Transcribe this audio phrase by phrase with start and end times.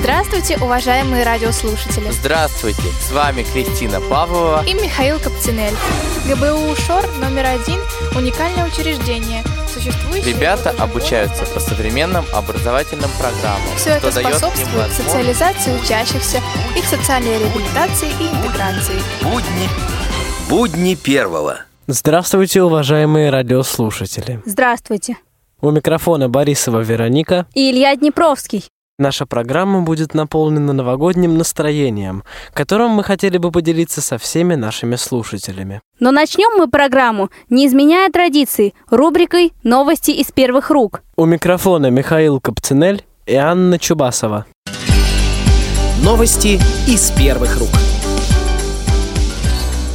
[0.00, 2.10] Здравствуйте, уважаемые радиослушатели!
[2.10, 2.82] Здравствуйте!
[3.00, 5.74] С вами Кристина Павлова и Михаил Капцинель.
[6.26, 7.78] ГБУ ШОР номер один–
[8.16, 10.34] уникальное учреждение, существующее...
[10.34, 16.40] Ребята обучаются по современным образовательным программам, Все это способствует социализации учащихся,
[16.76, 19.00] их социальной реабилитации и интеграции.
[19.22, 19.68] Будни,
[20.48, 21.60] будни первого.
[21.86, 24.42] Здравствуйте, уважаемые радиослушатели.
[24.44, 25.16] Здравствуйте.
[25.60, 28.64] У микрофона Борисова Вероника и Илья Днепровский.
[28.96, 32.22] Наша программа будет наполнена новогодним настроением,
[32.52, 35.80] которым мы хотели бы поделиться со всеми нашими слушателями.
[35.98, 41.02] Но начнем мы программу, не изменяя традиций, рубрикой «Новости из первых рук».
[41.16, 44.46] У микрофона Михаил Капцинель и Анна Чубасова.
[46.04, 47.70] Новости из первых рук.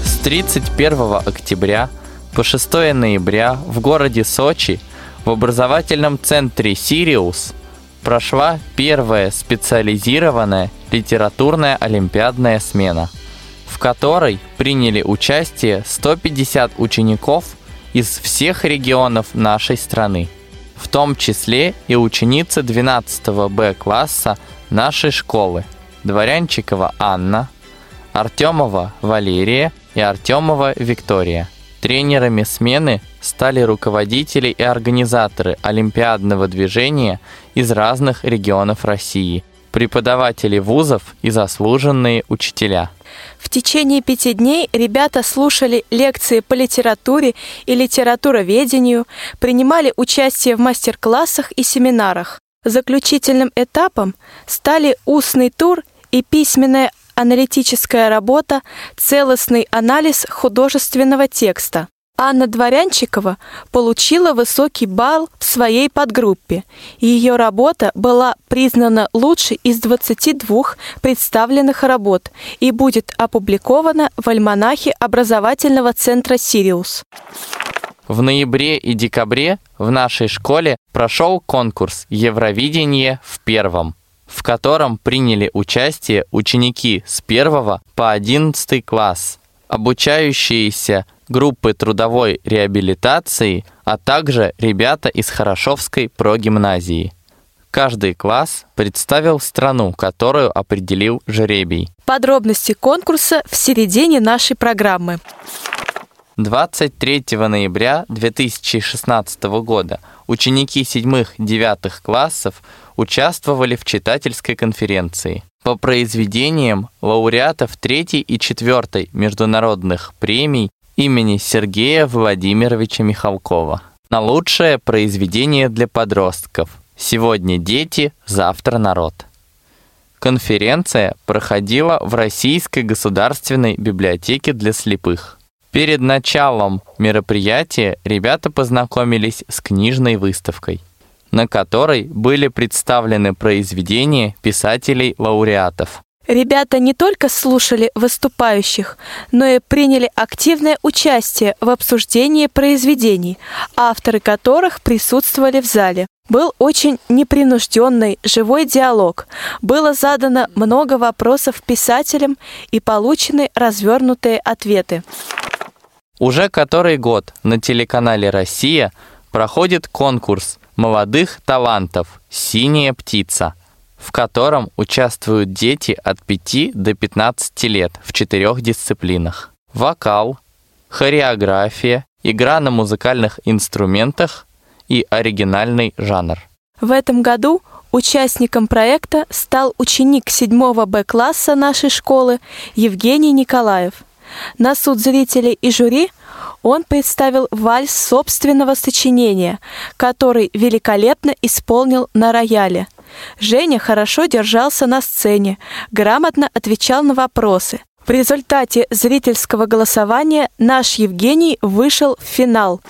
[0.04, 1.90] С 31 октября
[2.36, 4.82] по 6 ноября в городе Сочи
[5.26, 7.54] в образовательном центре «Сириус»
[8.04, 13.10] прошла первая специализированная литературная олимпиадная смена,
[13.66, 17.56] в которой приняли участие 150 учеников
[17.94, 20.28] из всех регионов нашей страны,
[20.76, 24.38] в том числе и ученицы 12 Б класса
[24.70, 25.64] нашей школы
[26.04, 27.50] Дворянчикова Анна,
[28.12, 31.48] Артемова Валерия и Артемова Виктория.
[31.84, 37.20] Тренерами смены стали руководители и организаторы олимпиадного движения
[37.56, 42.90] из разных регионов России, преподаватели вузов и заслуженные учителя.
[43.38, 49.06] В течение пяти дней ребята слушали лекции по литературе и литературоведению,
[49.40, 52.40] принимали участие в мастер-классах и семинарах.
[52.64, 54.16] Заключительным этапом
[54.48, 58.62] стали устный тур и письменная аналитическая работа,
[58.96, 61.88] целостный анализ художественного текста.
[62.16, 63.38] Анна Дворянчикова
[63.72, 66.64] получила высокий балл в своей подгруппе,
[67.00, 70.64] ее работа была признана лучшей из 22
[71.02, 77.04] представленных работ и будет опубликована в альманахе образовательного центра «Сириус».
[78.08, 83.96] В ноябре и декабре в нашей школе прошел конкурс «Евровидение в первом»,
[84.26, 93.98] в котором приняли участие ученики с 1 по 11 класс, обучающиеся группы трудовой реабилитации, а
[93.98, 97.14] также ребята из Хорошовской прогимназии.
[97.72, 101.90] Каждый класс представил страну, которую определил жребий.
[102.06, 105.20] Подробности конкурса в середине нашей программы.
[106.38, 112.64] 23 ноября 2016 года ученики 7-9 классов
[112.96, 115.44] участвовали в читательской конференции.
[115.64, 123.84] По произведениям лауреатов 3 и 4 международных премий имени Сергея Владимировича Михалкова.
[124.10, 126.70] На лучшее произведение для подростков.
[126.98, 129.14] «Сегодня дети, завтра народ».
[130.18, 135.38] Конференция проходила в Российской государственной библиотеке для слепых–
[135.74, 140.82] Перед началом мероприятия ребята познакомились с книжной выставкой,
[141.32, 146.04] на которой были представлены произведения писателей-лауреатов.
[146.28, 149.00] Ребята не только слушали выступающих,
[149.32, 153.40] но и приняли активное участие в обсуждении произведений,
[153.76, 156.06] авторы которых присутствовали в зале.
[156.30, 159.26] Был очень непринужденный, живой диалог.
[159.64, 162.38] Было задано много вопросов писателям
[162.70, 165.04] и получены развернутые ответы.
[166.24, 168.94] Уже который год на телеканале «Россия»
[169.34, 173.56] проходит конкурс молодых талантов «Синяя птица»,
[173.98, 179.52] в котором участвуют дети от 5 до 15 лет в четырех дисциплинах.
[179.74, 180.38] Вокал,
[180.88, 184.48] хореография, игра на музыкальных инструментах
[184.88, 186.38] и оригинальный жанр.
[186.80, 192.40] В этом году участником проекта стал ученик 7 Б-класса нашей школы
[192.76, 194.06] Евгений Николаев–
[194.58, 196.12] на суд зрителей и жюри
[196.62, 199.60] он представил вальс собственного сочинения,
[199.98, 202.88] который великолепно исполнил на рояле.
[203.40, 205.58] Женя хорошо держался на сцене,
[205.92, 207.82] грамотно отвечал на вопросы.
[208.06, 212.82] В результате зрительского голосования наш Евгений вышел в финал.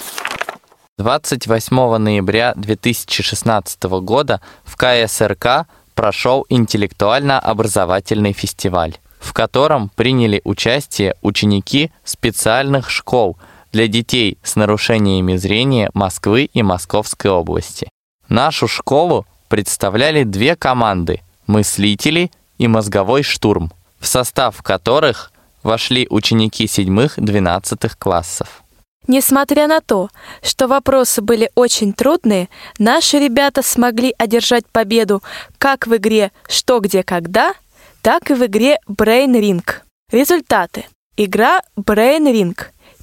[0.98, 12.90] 28 ноября 2016 года в КСРК прошел интеллектуально-образовательный фестиваль в котором приняли участие ученики специальных
[12.90, 13.38] школ
[13.72, 17.90] для детей с нарушениями зрения Москвы и Московской области.
[18.28, 25.32] Нашу школу представляли две команды– «Мыслители» и «Мозговой штурм», в состав которых
[25.64, 28.62] вошли ученики 7-12 классов.
[29.08, 30.10] Несмотря на то,
[30.42, 35.24] что вопросы были очень трудные, наши ребята смогли одержать победу
[35.58, 37.54] как в игре «Что, где, когда»,
[38.04, 39.64] так и в игре Brain Ring.
[40.12, 40.86] Результаты.
[41.16, 42.58] Игра Brain Ring.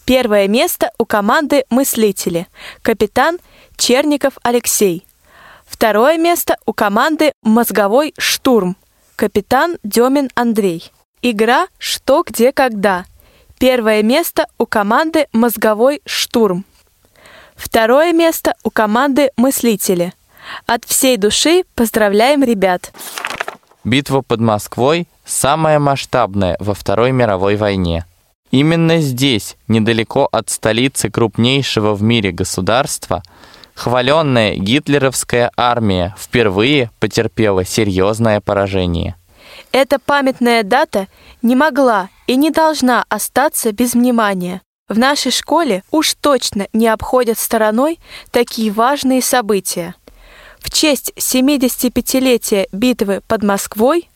[0.04, 2.46] Первое место у команды «Мыслители».
[2.82, 3.38] Капитан
[3.76, 5.06] Черников Алексей.
[5.64, 8.76] Второе место у команды «Мозговой штурм».
[9.16, 10.92] Капитан Демин Андрей.
[11.22, 13.06] Игра «Что, где, когда».
[13.58, 16.66] Первое место у команды «Мозговой штурм».
[17.56, 20.12] Второе место у команды «Мыслители».
[20.66, 22.92] От всей души поздравляем ребят!
[23.84, 28.04] Битва под Москвой самая масштабная во Второй мировой войне.
[28.50, 33.22] Именно здесь, недалеко от столицы крупнейшего в мире государства,
[33.74, 39.14] хваленная гитлеровская армия впервые потерпела серьезное поражение.
[39.72, 41.06] Эта памятная дата
[41.42, 44.62] не могла и не должна остаться без внимания.
[44.88, 48.00] В нашей школе уж точно не обходят стороной
[48.32, 49.94] такие важные события.
[50.60, 54.08] В честь 75-летия битвы под Москвой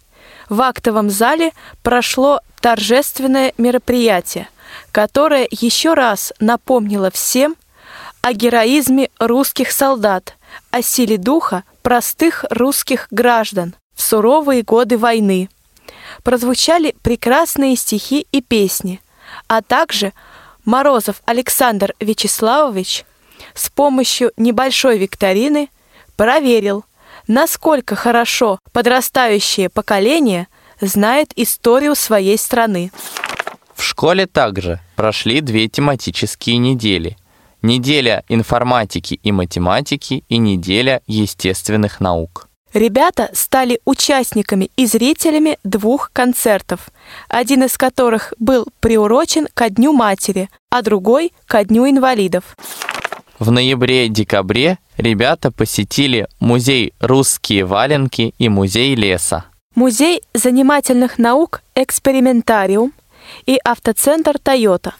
[0.48, 1.52] в актовом зале
[1.82, 4.48] прошло торжественное мероприятие,
[4.92, 7.56] которое еще раз напомнило всем
[8.20, 10.36] о героизме русских солдат,
[10.70, 15.48] о силе духа простых русских граждан в суровые годы войны.
[16.22, 19.00] Прозвучали прекрасные стихи и песни,
[19.46, 20.12] а также
[20.64, 23.04] Морозов Александр Вячеславович
[23.54, 25.68] с помощью небольшой викторины
[26.16, 26.84] проверил,
[27.28, 30.48] насколько хорошо подрастающее поколение
[30.80, 32.90] знает историю своей страны.
[33.74, 37.16] В школе также прошли две тематические недели.
[37.62, 42.48] Неделя информатики и математики и неделя естественных наук.
[42.74, 46.88] Ребята стали участниками и зрителями двух концертов,
[47.28, 52.56] один из которых был приурочен ко Дню матери, а другой– ко Дню инвалидов.
[53.38, 59.46] В ноябре-декабре ребята посетили музей «Русские валенки» и музей леса.
[59.74, 62.92] Музей занимательных наук «Экспериментариум»
[63.46, 64.94] и автоцентр «Тойота»,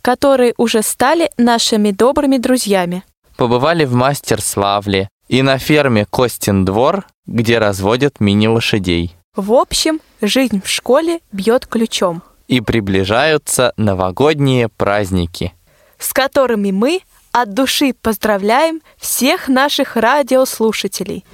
[0.00, 3.04] которые уже стали нашими добрыми друзьями.
[3.36, 9.14] Побывали в Мастер-Славле и на ферме Костин двор, где разводят мини-лошадей.
[9.36, 15.52] В общем, жизнь в школе бьет ключом, И приближаются новогодние праздники.
[15.98, 17.00] с которыми мы
[17.34, 21.24] от души поздравляем всех наших радиослушателей.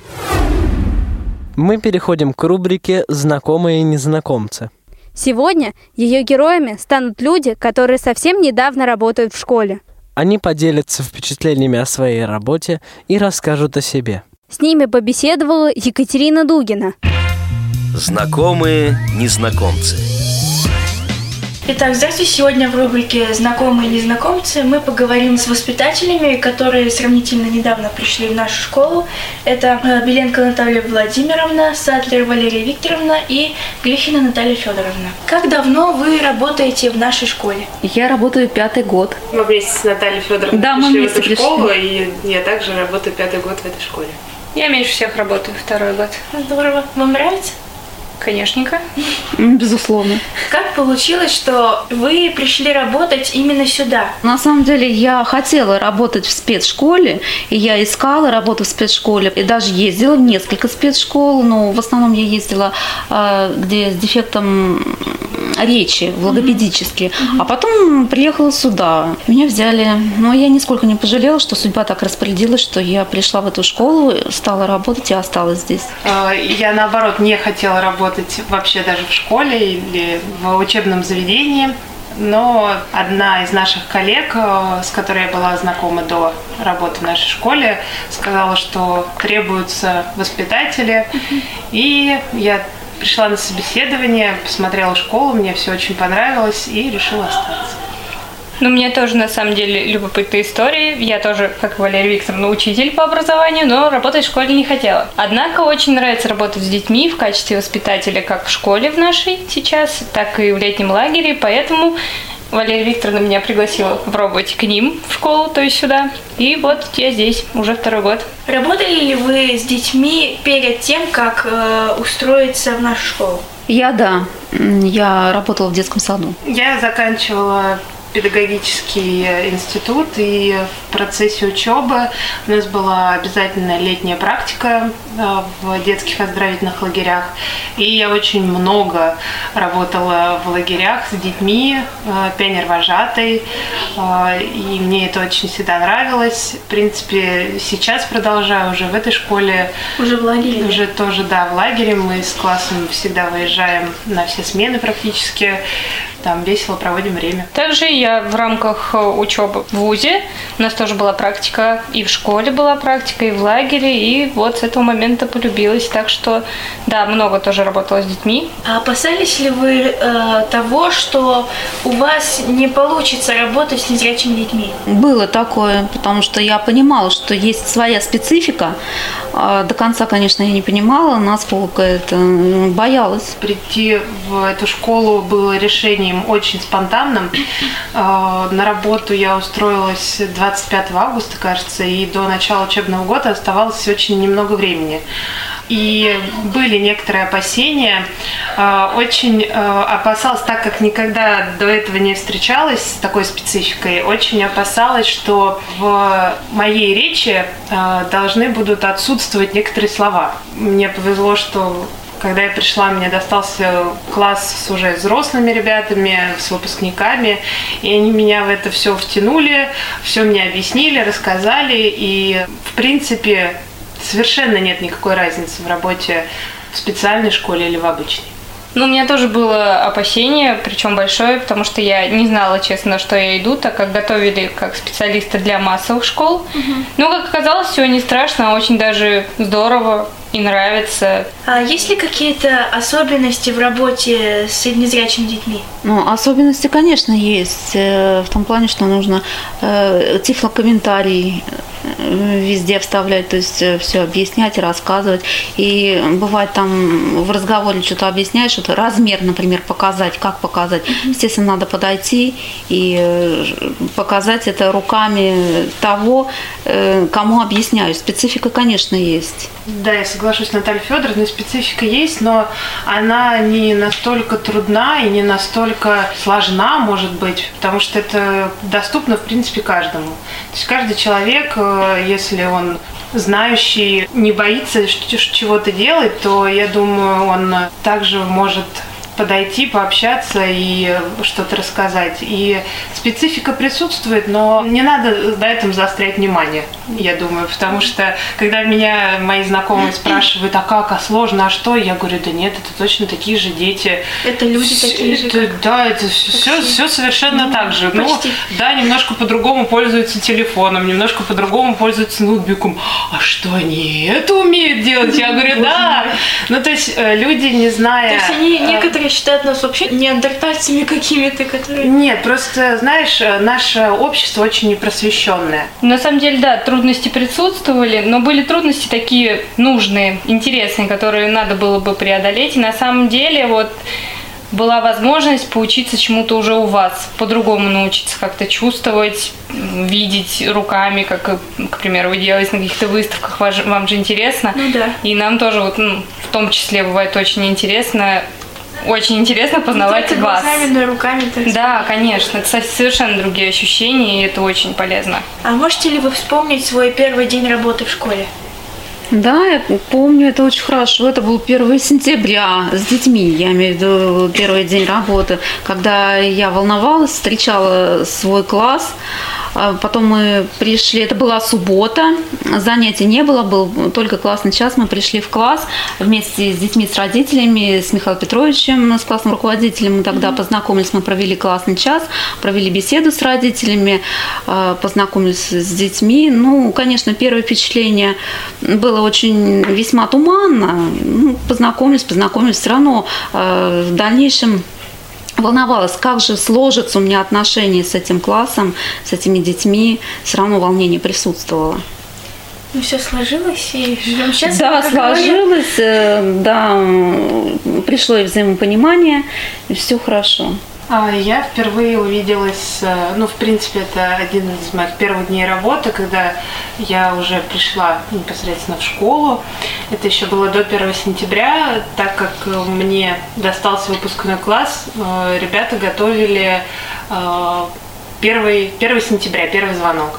[1.57, 4.71] Мы переходим к рубрике «Знакомые незнакомцы».
[5.13, 9.81] Сегодня ее героями станут люди, которые совсем недавно работают в школе.
[10.15, 14.23] Они поделятся впечатлениями о своей работе и расскажут о себе.
[14.49, 16.95] С ними побеседовала Екатерина Дугина.
[17.95, 20.20] Знакомые незнакомцы.
[21.69, 22.33] Итак, здравствуйте.
[22.33, 28.35] Сегодня в рубрике «Знакомые и незнакомцы» мы поговорим с воспитателями, которые сравнительно недавно пришли в
[28.35, 29.07] нашу школу.
[29.45, 33.55] Это э, Беленко Наталья Владимировна, Сатлер Валерия Викторовна и
[33.85, 35.11] Грихина Наталья Федоровна.
[35.27, 37.67] Как давно вы работаете в нашей школе?
[37.83, 39.15] Я работаю пятый год.
[39.33, 41.37] Мы вместе с Натальей Федоровной Да, мы пришли в вместе эту пришли.
[41.45, 44.09] школу, и я также работаю пятый год в этой школе.
[44.55, 46.09] Я меньше всех работаю второй год.
[46.33, 46.85] Здорово.
[46.97, 47.53] Вам нравится?
[48.21, 48.65] Конечно.
[49.39, 50.19] М, Безусловно.
[50.51, 54.13] Как получилось, что вы пришли работать именно сюда?
[54.23, 59.43] На самом деле я хотела работать в спецшколе, и я искала работу в спецшколе, и
[59.43, 62.73] даже ездила в несколько спецшкол, но в основном я ездила,
[63.09, 64.97] а, где с дефектом
[65.65, 67.13] речи, в логопедически.
[67.39, 69.17] А потом приехала сюда.
[69.27, 69.87] Меня взяли.
[70.19, 74.15] Но я нисколько не пожалела, что судьба так распорядилась, что я пришла в эту школу,
[74.31, 75.87] стала работать и осталась здесь.
[76.05, 81.71] Э, Я, наоборот, не хотела работать вообще даже в школе или в учебном заведении.
[82.19, 87.29] Но одна из наших коллег, э, с которой я была знакома до работы в нашей
[87.29, 91.07] школе, сказала, что требуются воспитатели.
[91.73, 92.63] И я
[93.01, 97.77] пришла на собеседование, посмотрела школу, мне все очень понравилось и решила остаться.
[98.61, 100.95] Ну, меня тоже, на самом деле, любопытная история.
[100.95, 105.09] Я тоже, как Валерия Викторовна, учитель по образованию, но работать в школе не хотела.
[105.17, 110.05] Однако очень нравится работать с детьми в качестве воспитателя как в школе в нашей сейчас,
[110.13, 111.97] так и в летнем лагере, поэтому
[112.51, 116.11] Валерия Викторовна меня пригласила попробовать к ним в школу, то есть сюда.
[116.37, 118.25] И вот я здесь уже второй год.
[118.47, 123.41] Работали ли вы с детьми перед тем, как э, устроиться в нашу школу?
[123.69, 126.35] Я, да, я работала в детском саду.
[126.45, 127.79] Я заканчивала
[128.13, 132.09] педагогический институт, и в процессе учебы
[132.47, 137.25] у нас была обязательная летняя практика э, в детских оздоровительных лагерях.
[137.77, 139.17] И я очень много
[139.55, 143.43] работала в лагерях с детьми, э, пионер-вожатой,
[143.97, 146.57] э, и мне это очень всегда нравилось.
[146.67, 149.73] В принципе, сейчас продолжаю уже в этой школе.
[149.99, 150.65] Уже в лагере?
[150.65, 151.95] Уже тоже, да, в лагере.
[151.95, 155.61] Мы с классом всегда выезжаем на все смены практически
[156.23, 157.47] там весело проводим время.
[157.55, 160.23] Также я в рамках э, учебы в ВУЗе,
[160.59, 164.59] у нас тоже была практика, и в школе была практика, и в лагере, и вот
[164.59, 165.89] с этого момента полюбилась.
[165.89, 166.45] Так что,
[166.87, 168.51] да, много тоже работала с детьми.
[168.67, 171.49] А опасались ли вы э, того, что
[171.85, 174.73] у вас не получится работать с незрячими детьми?
[174.87, 178.75] Было такое, потому что я понимала, что есть своя специфика.
[179.33, 182.17] А до конца, конечно, я не понимала, насколько это
[182.71, 183.37] боялась.
[183.41, 187.31] Прийти в эту школу было решение решением очень спонтанным.
[187.95, 194.21] А, на работу я устроилась 25 августа, кажется, и до начала учебного года оставалось очень
[194.21, 195.01] немного времени
[195.69, 196.19] и
[196.53, 198.05] были некоторые опасения.
[198.57, 204.43] А, очень а, опасалась, так как никогда до этого не встречалась с такой спецификой, очень
[204.43, 207.45] опасалась, что в моей речи
[208.11, 210.33] должны будут отсутствовать некоторые слова.
[210.57, 211.87] Мне повезло, что
[212.21, 217.39] когда я пришла, мне достался класс с уже взрослыми ребятами, с выпускниками,
[217.83, 219.69] и они меня в это все втянули,
[220.03, 223.57] все мне объяснили, рассказали, и в принципе
[224.03, 226.27] совершенно нет никакой разницы в работе
[226.73, 228.29] в специальной школе или в обычной.
[228.75, 232.99] Ну, у меня тоже было опасение, причем большое, потому что я не знала, честно, на
[232.99, 236.37] что я иду, так как готовили как специалиста для массовых школ.
[236.37, 236.75] Угу.
[236.99, 241.27] Ну, как оказалось, все не страшно, а очень даже здорово и нравится.
[241.47, 245.63] А есть ли какие-то особенности в работе с незрячими детьми?
[245.83, 247.73] Ну, особенности, конечно, есть.
[247.75, 249.23] Э, в том плане, что нужно
[249.61, 251.43] э, тифлокомментарий
[251.99, 255.23] везде вставлять, то есть все объяснять, рассказывать.
[255.57, 260.83] И бывает там в разговоре что-то объясняешь, что-то размер, например, показать, как показать.
[261.05, 262.35] Естественно, надо подойти
[262.69, 263.47] и
[263.97, 266.31] показать это руками того,
[267.13, 267.95] кому объясняю.
[267.95, 269.51] Специфика, конечно, есть.
[269.67, 272.49] Да, я соглашусь с Натальей Федоровной, специфика есть, но
[272.87, 279.21] она не настолько трудна и не настолько сложна, может быть, потому что это доступно, в
[279.21, 280.07] принципе, каждому.
[280.07, 281.57] То есть каждый человек,
[282.07, 282.79] если он
[283.13, 288.67] знающий, не боится чего-то делать, то, я думаю, он также может
[289.21, 292.21] подойти, пообщаться и что-то рассказать.
[292.23, 292.59] И
[292.95, 299.19] специфика присутствует, но не надо на этом заострять внимание, я думаю, потому что когда меня
[299.21, 303.07] мои знакомые спрашивают, а как, а сложно, а что, я говорю, да нет, это точно
[303.07, 304.03] такие же дети.
[304.25, 305.27] Это люди такие же.
[305.27, 307.91] Это, да, это все, все совершенно ну, так же.
[307.93, 308.09] Ну,
[308.59, 312.81] да, немножко по-другому пользуются телефоном, немножко по-другому пользуются ноутбуком.
[313.13, 315.19] А что они это умеют делать?
[315.19, 316.07] Я говорю, да.
[316.49, 318.09] Ну, то есть э, люди, не зная...
[318.09, 321.89] То есть они э, некоторые считают нас вообще неандертальцами какими-то, которые...
[321.89, 325.67] Нет, просто, знаешь, наше общество очень непросвещенное.
[325.83, 331.79] На самом деле, да, трудности присутствовали, но были трудности такие нужные, интересные, которые надо было
[331.81, 332.57] бы преодолеть.
[332.57, 333.71] И на самом деле, вот
[334.53, 341.39] была возможность поучиться чему-то уже у вас, по-другому научиться как-то чувствовать, видеть руками, как,
[341.71, 344.53] к примеру, вы делаете на каких-то выставках, вам же интересно.
[344.57, 344.91] Ну да.
[345.03, 348.23] И нам тоже вот, ну, в том числе бывает очень интересно
[348.87, 350.43] очень интересно познавать не вас.
[350.43, 351.23] Глазами, но руками.
[351.35, 352.39] Так да, конечно.
[352.39, 355.23] Это совершенно другие ощущения, и это очень полезно.
[355.43, 358.27] А можете ли вы вспомнить свой первый день работы в школе?
[359.11, 361.09] Да, я помню, это очень хорошо.
[361.09, 366.51] Это был 1 сентября с детьми, я имею в виду первый день работы, когда я
[366.51, 368.95] волновалась, встречала свой класс.
[369.55, 372.15] А потом мы пришли, это была суббота,
[372.59, 374.77] занятий не было, был только классный час.
[374.77, 375.67] Мы пришли в класс
[375.99, 379.99] вместе с детьми, с родителями, с Михаилом Петровичем, с классным руководителем.
[379.99, 382.05] Мы тогда познакомились, мы провели классный час,
[382.41, 384.03] провели беседу с родителями,
[384.47, 386.31] а, познакомились с детьми.
[386.31, 388.15] Ну, конечно, первое впечатление
[388.61, 390.91] было очень весьма туманно.
[391.03, 392.59] Ну, познакомились, познакомились.
[392.59, 394.63] Все равно а, в дальнейшем
[395.37, 400.01] волновалась, как же сложится у меня отношения с этим классом, с этими детьми.
[400.25, 401.81] Все равно волнение присутствовало.
[402.73, 404.57] Ну, все сложилось, и живем сейчас.
[404.59, 406.81] Да, сложилось, э, да,
[407.85, 409.25] пришло и взаимопонимание,
[409.69, 410.55] и все хорошо.
[410.93, 415.93] А, я впервые увиделась, э, ну, в принципе, это один из моих первых дней работы,
[415.93, 416.35] когда
[416.81, 419.41] я уже пришла непосредственно в школу.
[419.93, 422.33] Это еще было до 1 сентября, так как
[422.67, 426.61] мне достался выпускной класс, э, ребята готовили
[427.09, 427.65] э,
[428.21, 430.19] первый, 1 сентября, первый звонок.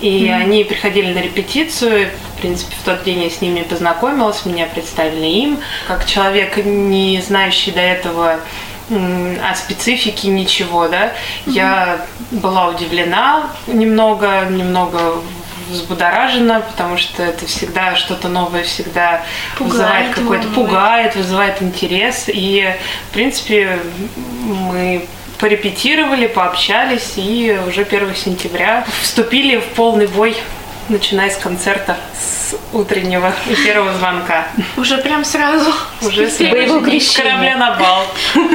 [0.00, 2.10] И они приходили на репетицию.
[2.36, 5.58] В принципе, в тот день я с ними познакомилась, меня представили им.
[5.88, 8.38] Как человек, не знающий до этого
[8.92, 11.12] о специфике ничего, да,
[11.46, 15.22] я была удивлена немного, немного
[15.68, 19.22] взбудоражена, потому что это всегда что-то новое, всегда
[19.56, 22.24] Пугает, вызывает какой-то пугает, вызывает интерес.
[22.28, 22.74] И,
[23.08, 23.78] в принципе,
[24.46, 25.06] мы
[25.38, 30.36] порепетировали, пообщались и уже 1 сентября вступили в полный бой,
[30.92, 34.46] начиная с концерта, с утреннего и первого звонка.
[34.76, 35.72] Уже прям сразу.
[36.02, 37.32] Уже с крещение.
[37.32, 38.06] корабля на бал.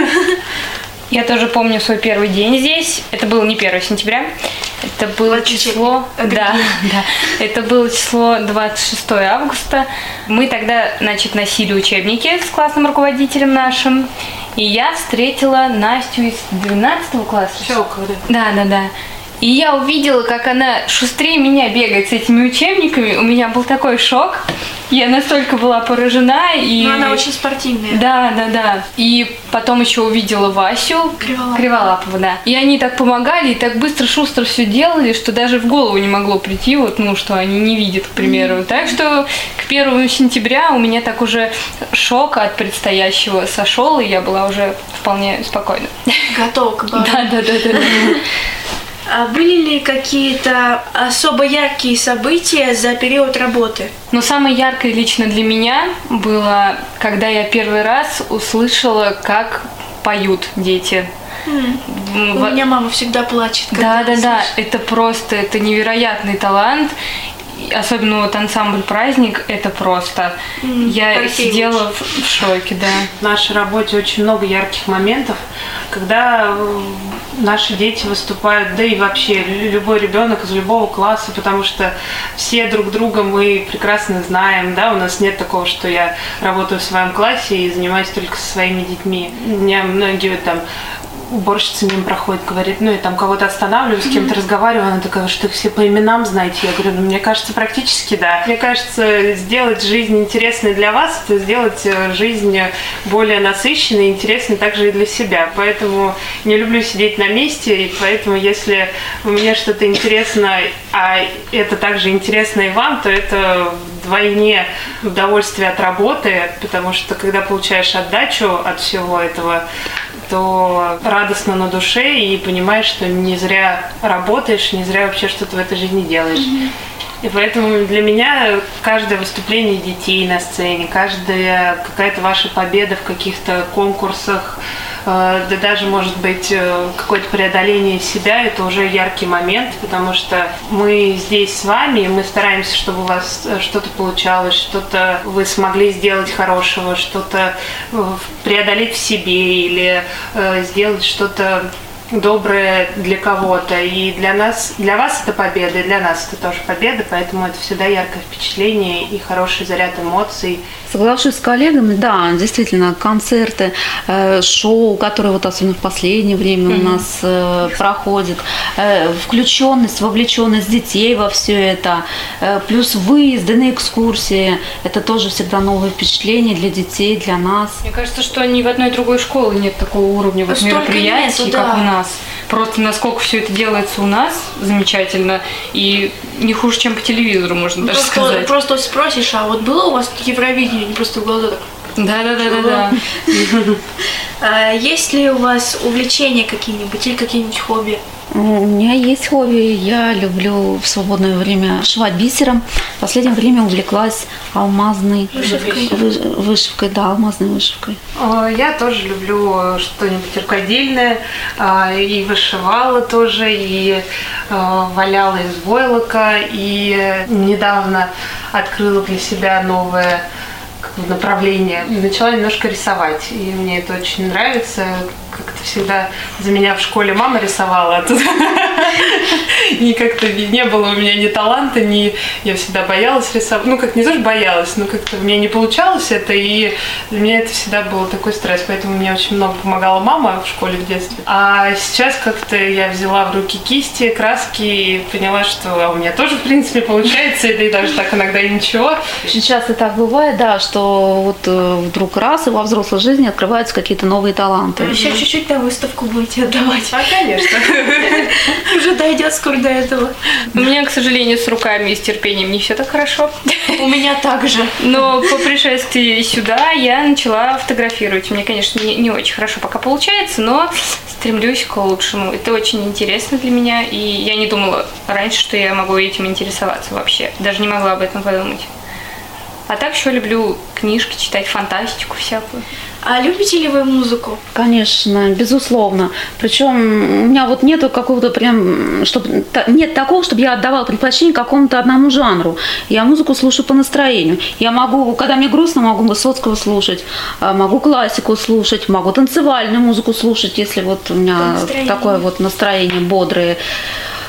[1.10, 3.02] Я тоже помню свой первый день здесь.
[3.12, 4.26] Это было не 1 сентября.
[4.84, 5.58] Это было 24.
[5.58, 6.08] число...
[6.18, 6.26] Да,
[6.92, 7.04] да.
[7.40, 9.86] Это было число 26 августа.
[10.28, 14.08] Мы тогда, значит, носили учебники с классным руководителем нашим.
[14.58, 17.64] И я встретила Настю из 12 класса.
[17.64, 18.16] Щелкова, да.
[18.28, 18.82] Да, да, да.
[19.40, 23.16] И я увидела, как она шустрее меня бегает с этими учебниками.
[23.18, 24.38] У меня был такой шок.
[24.90, 26.56] Я настолько была поражена.
[26.56, 26.84] И...
[26.88, 28.00] Но она очень спортивная.
[28.00, 28.86] Да, да, да.
[28.96, 31.14] И потом еще увидела Васю.
[31.20, 31.58] Криволапова.
[31.58, 32.38] Криволапова, да.
[32.46, 36.08] И они так помогали, и так быстро, шустро все делали, что даже в голову не
[36.08, 38.64] могло прийти, вот, ну, что они не видят, к примеру.
[38.64, 39.28] Так что
[39.58, 41.52] к первому сентября у меня так уже
[41.92, 45.88] шок от предстоящего сошел, и я была уже вполне спокойна.
[46.38, 46.86] Готова к.
[46.90, 47.80] Да, да, да, да.
[49.10, 53.90] А были ли какие-то особо яркие события за период работы?
[54.12, 59.66] Но самое яркое лично для меня было, когда я первый раз услышала, как
[60.04, 61.08] поют дети.
[61.46, 61.80] М,
[62.38, 63.68] У меня мама всегда плачет.
[63.72, 64.54] Да, да, да, слышит.
[64.58, 66.92] это просто, это невероятный талант.
[67.76, 70.34] Особенно вот ансамбль праздник, это просто.
[70.62, 72.88] Я Алексей сидела в, в шоке, да.
[73.20, 75.36] В нашей работе очень много ярких моментов,
[75.90, 76.82] когда э,
[77.40, 81.94] наши дети выступают, да и вообще лю- любой ребенок из любого класса, потому что
[82.36, 86.84] все друг друга мы прекрасно знаем, да, у нас нет такого, что я работаю в
[86.84, 89.34] своем классе и занимаюсь только со своими детьми.
[89.46, 90.60] У меня многие там
[91.32, 95.48] уборщица мимо проходит, говорит, ну, я там кого-то останавливаю, с кем-то разговариваю, она такая, что
[95.48, 96.60] их все по именам знаете.
[96.64, 98.44] Я говорю, ну, мне кажется, практически да.
[98.46, 102.58] Мне кажется, сделать жизнь интересной для вас, это сделать э, жизнь
[103.06, 105.50] более насыщенной, интересной также и для себя.
[105.56, 108.90] Поэтому не люблю сидеть на месте, и поэтому, если
[109.24, 110.60] мне что-то интересно,
[110.92, 111.20] а
[111.52, 113.74] это также интересно и вам, то это
[114.08, 114.66] вдвойне
[115.04, 119.64] удовольствие от работы, потому что когда получаешь отдачу от всего этого,
[120.30, 125.60] то радостно на душе и понимаешь, что не зря работаешь, не зря вообще что-то в
[125.60, 126.40] этой жизни делаешь.
[127.22, 133.66] И поэтому для меня каждое выступление детей на сцене, каждая какая-то ваша победа в каких-то
[133.74, 134.60] конкурсах,
[135.08, 141.16] да даже, может быть, э, какое-то преодоление себя, это уже яркий момент, потому что мы
[141.18, 146.30] здесь с вами, мы стараемся, чтобы у вас э, что-то получалось, что-то вы смогли сделать
[146.30, 147.56] хорошего, что-то
[147.94, 148.04] э,
[148.44, 150.04] преодолеть в себе или
[150.64, 151.72] сделать что-то
[152.12, 153.80] доброе для кого-то.
[153.80, 157.60] И для нас, для вас это победа, и для нас это тоже победа, поэтому это
[157.60, 160.60] всегда яркое впечатление и хороший заряд эмоций.
[160.92, 163.74] Соглашусь с коллегами, да, действительно, концерты,
[164.08, 168.38] э, шоу, которые вот особенно в последнее время у нас э, проходят,
[168.78, 172.04] э, включенность, вовлеченность детей во все это,
[172.40, 177.80] э, плюс выезды на экскурсии, это тоже всегда новые впечатления для детей, для нас.
[177.82, 181.68] Мне кажется, что ни в одной другой школе нет такого уровня вот мероприятий, нету, как
[181.68, 181.74] да.
[181.74, 181.97] у нас.
[182.50, 185.42] Просто насколько все это делается у нас замечательно
[185.74, 188.48] и не хуже, чем по телевизору, можно даже Просто, сказать.
[188.48, 190.96] просто спросишь, а вот было у вас Евровидение?
[190.96, 191.60] Просто в глаза так.
[191.98, 192.92] Да, да, да, да,
[194.42, 194.70] да.
[194.70, 198.00] Есть ли у вас увлечения какие-нибудь или какие-нибудь хобби?
[198.34, 202.62] У меня есть хобби, я люблю в свободное время шивать бисером.
[202.98, 205.88] В последнее время увлеклась алмазной Вышивкой.
[205.88, 207.98] выш- вышивкой, да, алмазной вышивкой.
[208.58, 211.20] Я тоже люблю что-нибудь рукодельное,
[211.58, 214.04] э, и вышивала тоже, и
[214.50, 218.10] э, валяла из войлока, и недавно
[218.52, 220.22] открыла для себя новое
[221.08, 221.86] направление.
[221.88, 224.86] Начала немножко рисовать, и мне это очень нравится.
[225.38, 228.20] Как-то всегда за меня в школе мама рисовала, а тут
[229.72, 232.16] и как-то не было у меня ни таланта, ни...
[232.44, 233.66] Я всегда боялась рисовать.
[233.66, 236.74] Ну, как не то, что боялась, но как-то у меня не получалось это, и
[237.12, 240.78] для меня это всегда был такой стресс, поэтому мне очень много помогала мама в школе
[240.78, 241.18] в детстве.
[241.26, 246.12] А сейчас как-то я взяла в руки кисти, краски и поняла, что а у меня
[246.12, 248.98] тоже, в принципе, получается, и даже так иногда и ничего.
[249.24, 253.74] Очень часто так бывает, да, что вот э, вдруг раз и во взрослой жизни открываются
[253.74, 254.84] какие-то новые таланты.
[254.84, 256.88] Еще чуть-чуть на выставку будете отдавать?
[256.92, 257.58] А, конечно.
[258.78, 260.14] Уже дойдет скоро до этого.
[260.54, 263.30] У меня, к сожалению, с руками и с терпением не все так хорошо.
[263.80, 264.66] У меня также.
[264.80, 268.32] Но по пришествии сюда я начала фотографировать.
[268.32, 270.72] Мне, конечно, не, не очень хорошо пока получается, но
[271.10, 272.32] стремлюсь к лучшему.
[272.32, 276.94] Это очень интересно для меня, и я не думала раньше, что я могу этим интересоваться
[276.94, 277.32] вообще.
[277.40, 278.62] Даже не могла об этом подумать.
[279.68, 282.64] А так еще люблю книжки читать, фантастику всякую.
[283.10, 284.38] А любите ли вы музыку?
[284.54, 286.10] Конечно, безусловно.
[286.40, 291.80] Причем у меня вот нету какого-то прям, чтобы нет такого, чтобы я отдавала предпочтение какому-то
[291.80, 292.58] одному жанру.
[292.90, 294.40] Я музыку слушаю по настроению.
[294.60, 297.06] Я могу, когда мне грустно, могу Высоцкого слушать,
[297.40, 301.56] а могу классику слушать, могу танцевальную музыку слушать, если вот у меня
[301.88, 303.58] такое вот настроение бодрое.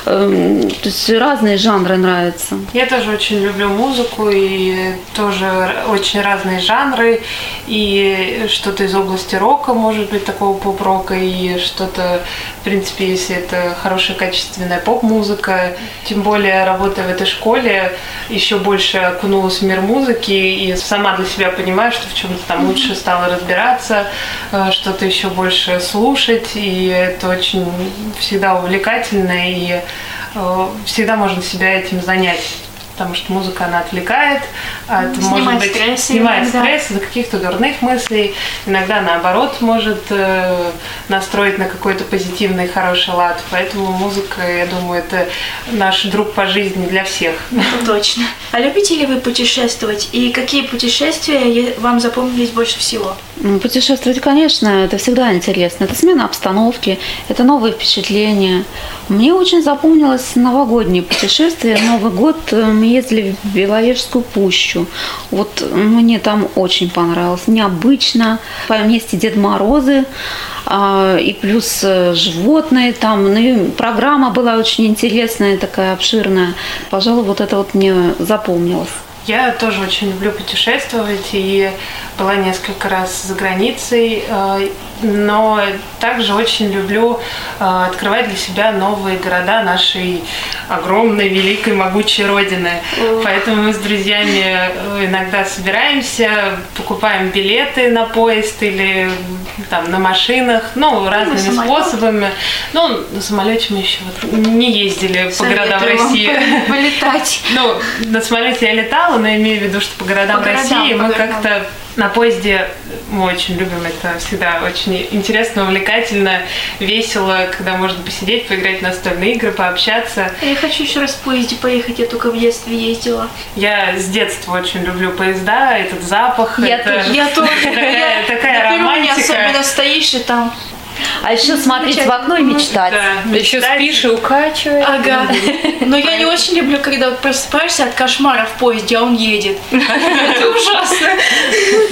[0.05, 2.55] Эм, то есть разные жанры нравятся.
[2.73, 7.21] Я тоже очень люблю музыку и тоже очень разные жанры.
[7.67, 12.21] И что-то из области рока, может быть, такого поп-рока, и что-то,
[12.61, 15.77] в принципе, если это хорошая качественная поп-музыка.
[16.05, 17.91] Тем более, работая в этой школе,
[18.29, 22.67] еще больше окунулась в мир музыки и сама для себя понимаю, что в чем-то там
[22.67, 24.07] лучше стала разбираться,
[24.51, 27.65] э, что-то еще больше слушать, и это очень
[28.19, 29.81] всегда увлекательно, и
[30.85, 32.41] всегда можно себя этим занять
[32.99, 34.41] потому что музыка, она отвлекает,
[34.89, 36.59] а это снимает может быть, стресс, снимает иногда.
[36.59, 38.35] стресс из каких-то дурных мыслей,
[38.65, 40.71] иногда наоборот может э,
[41.07, 45.29] настроить на какой-то позитивный, хороший лад, поэтому музыка, я думаю, это
[45.71, 47.35] наш друг по жизни для всех.
[47.53, 48.23] Это точно.
[48.51, 50.09] А любите ли вы путешествовать?
[50.11, 53.15] И какие путешествия вам запомнились больше всего?
[53.37, 55.85] Ну, Путешествовать, конечно, это всегда интересно.
[55.85, 58.65] Это смена обстановки, это новые впечатления.
[59.09, 61.79] Мне очень запомнилось новогоднее путешествие.
[61.81, 64.85] Новый год э, мы ездили в Беловежскую пущу.
[65.31, 67.47] Вот мне там очень понравилось.
[67.47, 68.37] Необычно.
[68.69, 70.05] Вместе Дед Морозы
[70.67, 73.33] а, и плюс э, животные там.
[73.33, 76.53] Ну, и программа была очень интересная, такая обширная.
[76.91, 78.89] Пожалуй, вот это вот мне запомнилось.
[79.25, 81.69] Я тоже очень люблю путешествовать и
[82.17, 84.69] была несколько раз за границей, э,
[85.01, 85.61] но
[85.99, 87.19] также очень люблю
[87.59, 90.23] э, открывать для себя новые города нашей
[90.67, 92.71] огромной, великой, могучей Родины.
[93.23, 99.09] Поэтому мы с друзьями э, иногда собираемся, покупаем билеты на поезд или
[99.69, 101.85] там на машинах, ну, разными самолёт.
[101.85, 102.29] способами.
[102.73, 106.27] Ну, на самолете мы еще вот не ездили по городам Советую России.
[106.65, 107.41] по- полетать.
[107.51, 110.93] Ну, на самолете я летала, но имею в виду, что по городам По городам, России
[110.93, 111.27] по мы городам.
[111.41, 111.65] как-то
[111.99, 112.67] на поезде
[113.09, 116.41] мы очень любим это всегда очень интересно, увлекательно,
[116.79, 120.31] весело, когда можно посидеть, поиграть в настольные игры, пообщаться.
[120.41, 123.29] Я хочу еще раз в поезде поехать, я только в детстве ездила.
[123.55, 127.13] Я с детства очень люблю поезда, этот запах, Я это тоже.
[127.13, 127.51] Я тоже.
[127.63, 129.21] такая, такая романтика.
[129.21, 130.53] особенно стоишь и там.
[131.23, 132.93] А еще смотреть в окно и мечтать.
[132.93, 133.75] Да, Еще мечтать.
[133.75, 134.85] спишь и укачиваешь.
[134.87, 135.27] Ага.
[135.81, 139.57] Но я не очень люблю, когда просыпаешься от кошмара в поезде, а он едет.
[139.71, 141.07] Это ужасно.